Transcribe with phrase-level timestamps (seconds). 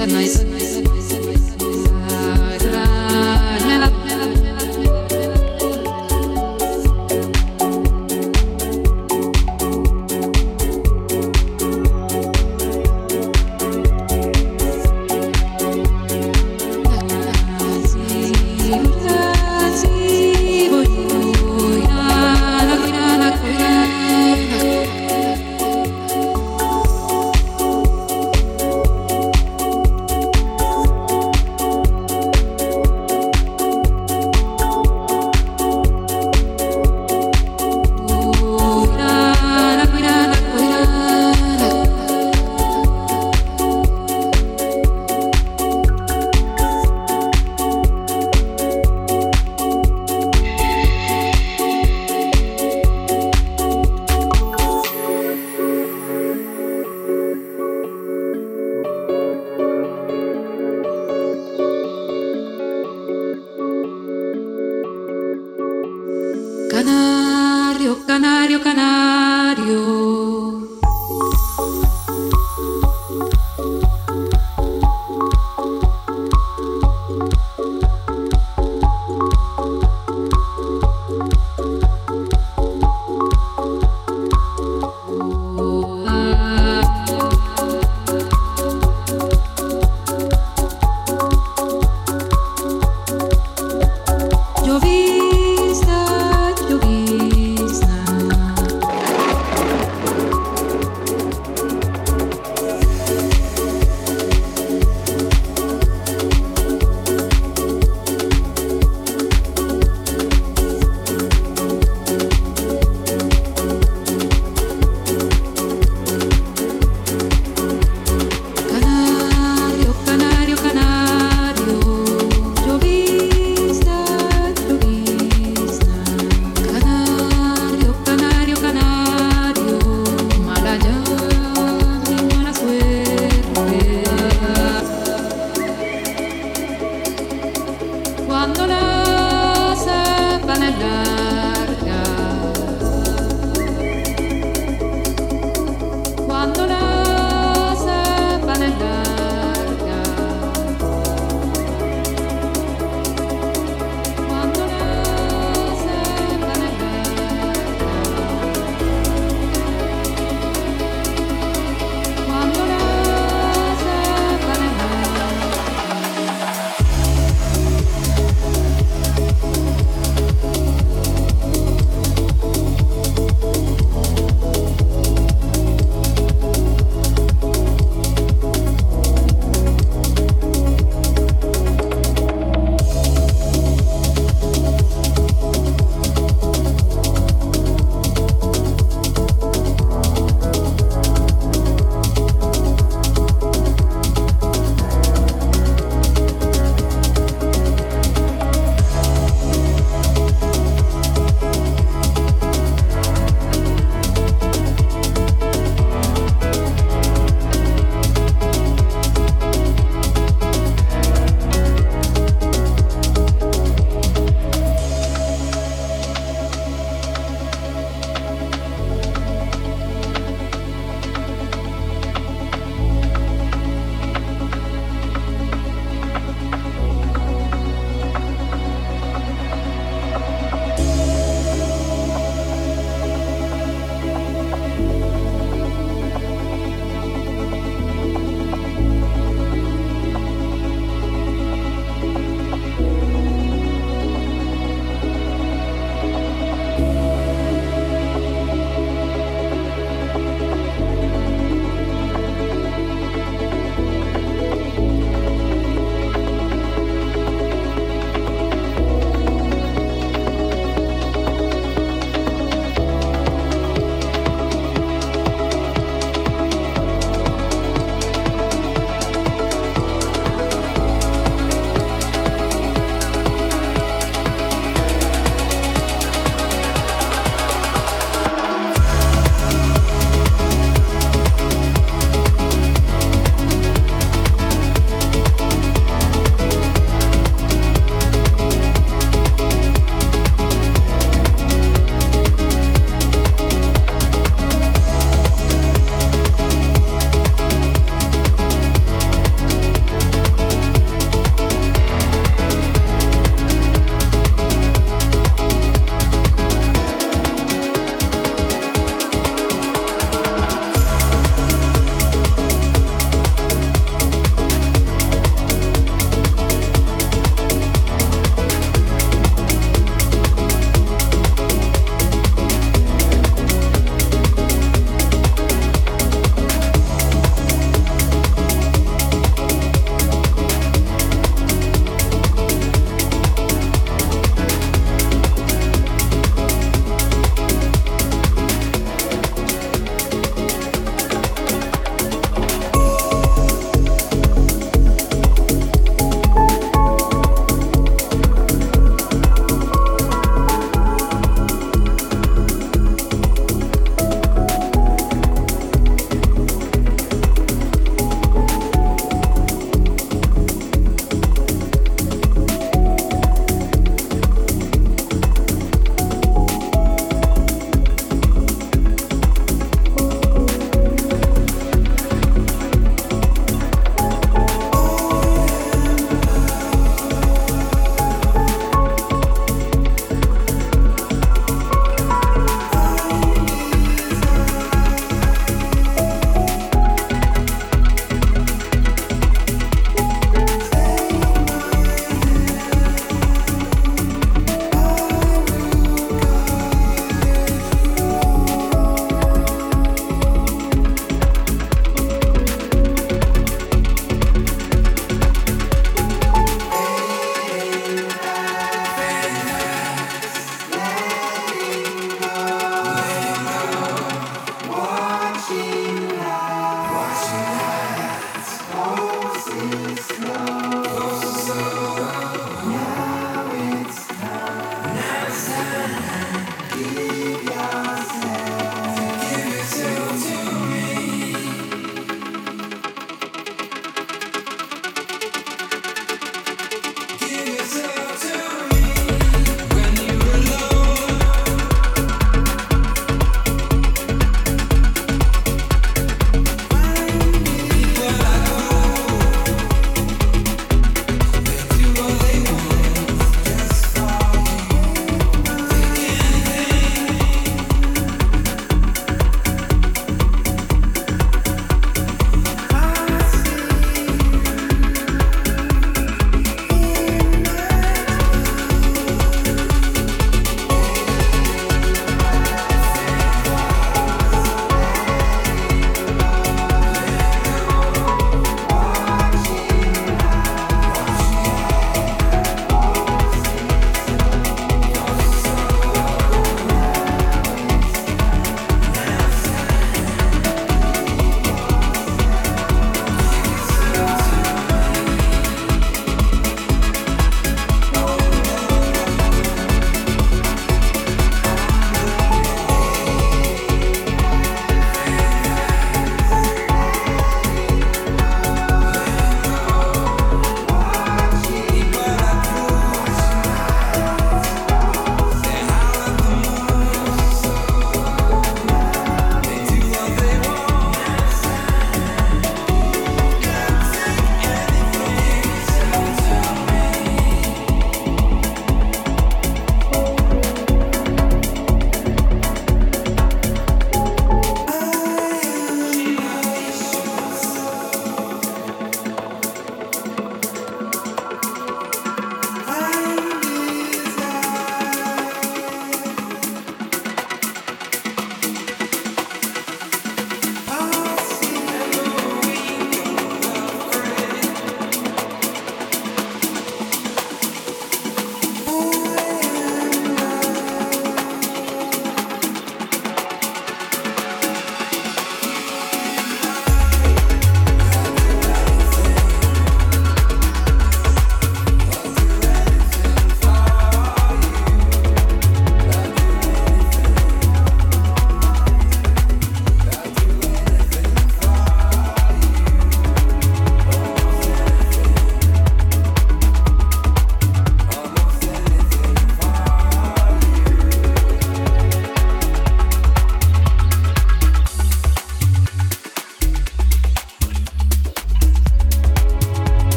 [0.00, 0.49] a nice
[67.90, 70.39] よかなりょかなりょ。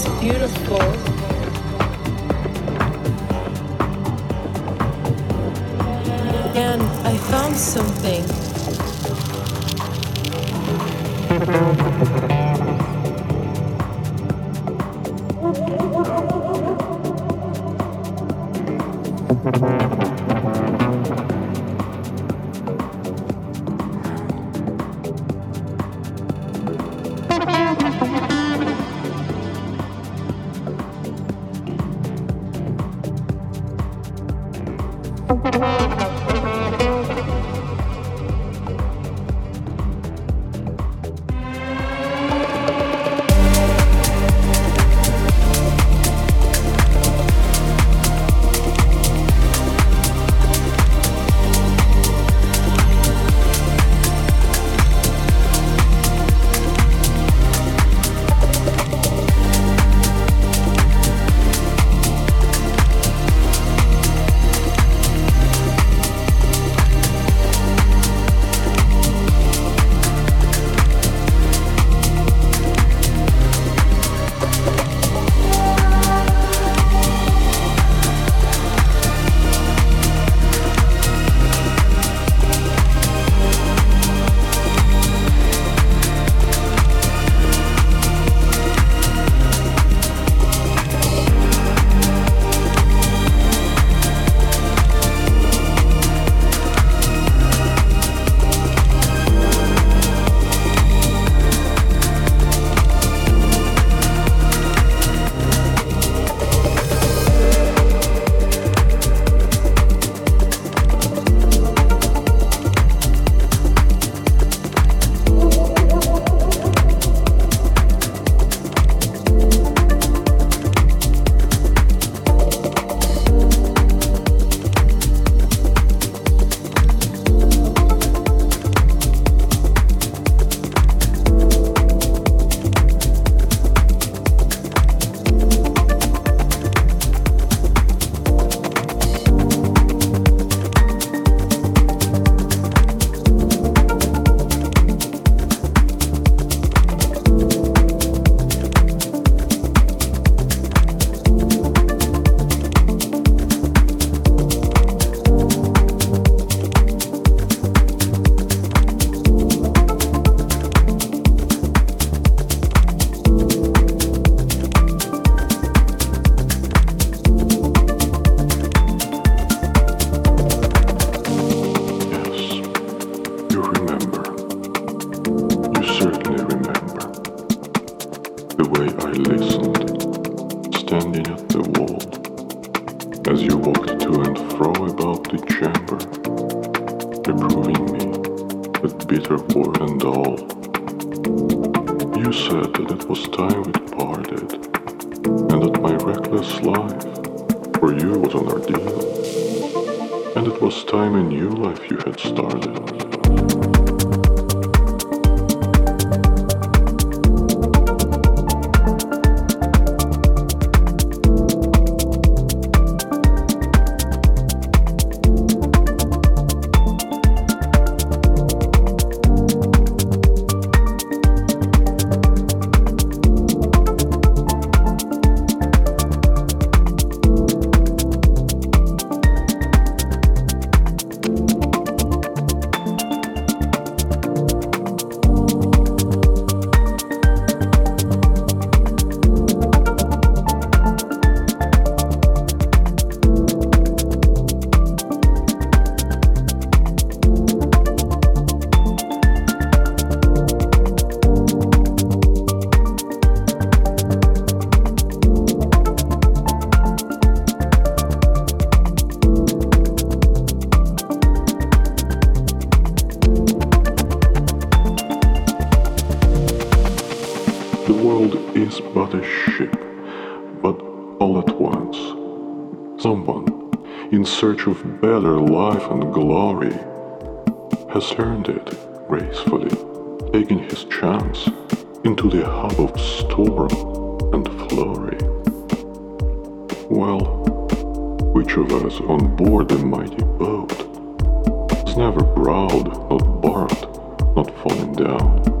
[0.00, 0.80] is beautiful.
[6.56, 8.24] And I found something.
[200.40, 203.09] and it was time a new life you had started.
[275.00, 276.72] Better life and glory,
[277.92, 278.66] has earned it
[279.08, 279.70] gracefully,
[280.32, 281.48] taking his chance
[282.04, 283.70] into the hub of storm
[284.34, 285.18] and flurry.
[286.88, 287.42] Well,
[288.34, 290.72] which of us on board the mighty boat
[291.88, 293.82] is never proud, not barked,
[294.36, 295.59] not fallen down?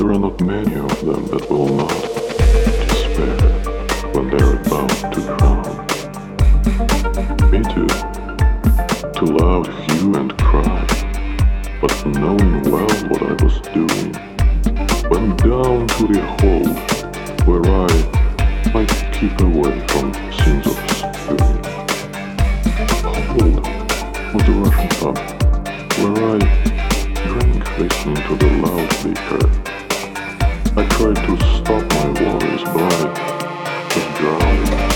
[0.00, 1.90] There are not many of them that will not
[2.88, 3.36] despair
[4.14, 5.62] when they're about to drown.
[7.50, 7.86] Me too.
[9.12, 10.86] to loud hue and cry,
[11.82, 14.16] but knowing well what I was doing,
[15.10, 16.76] went down to the hold
[17.46, 17.92] where I
[18.72, 21.60] might keep away from scenes of spewing.
[23.04, 23.66] Hold
[24.32, 25.16] was the Russian pub
[26.00, 26.38] where I
[27.28, 29.59] drank listening to the loudspeaker.
[30.80, 34.89] I tried to stop my worries, but I was drowning.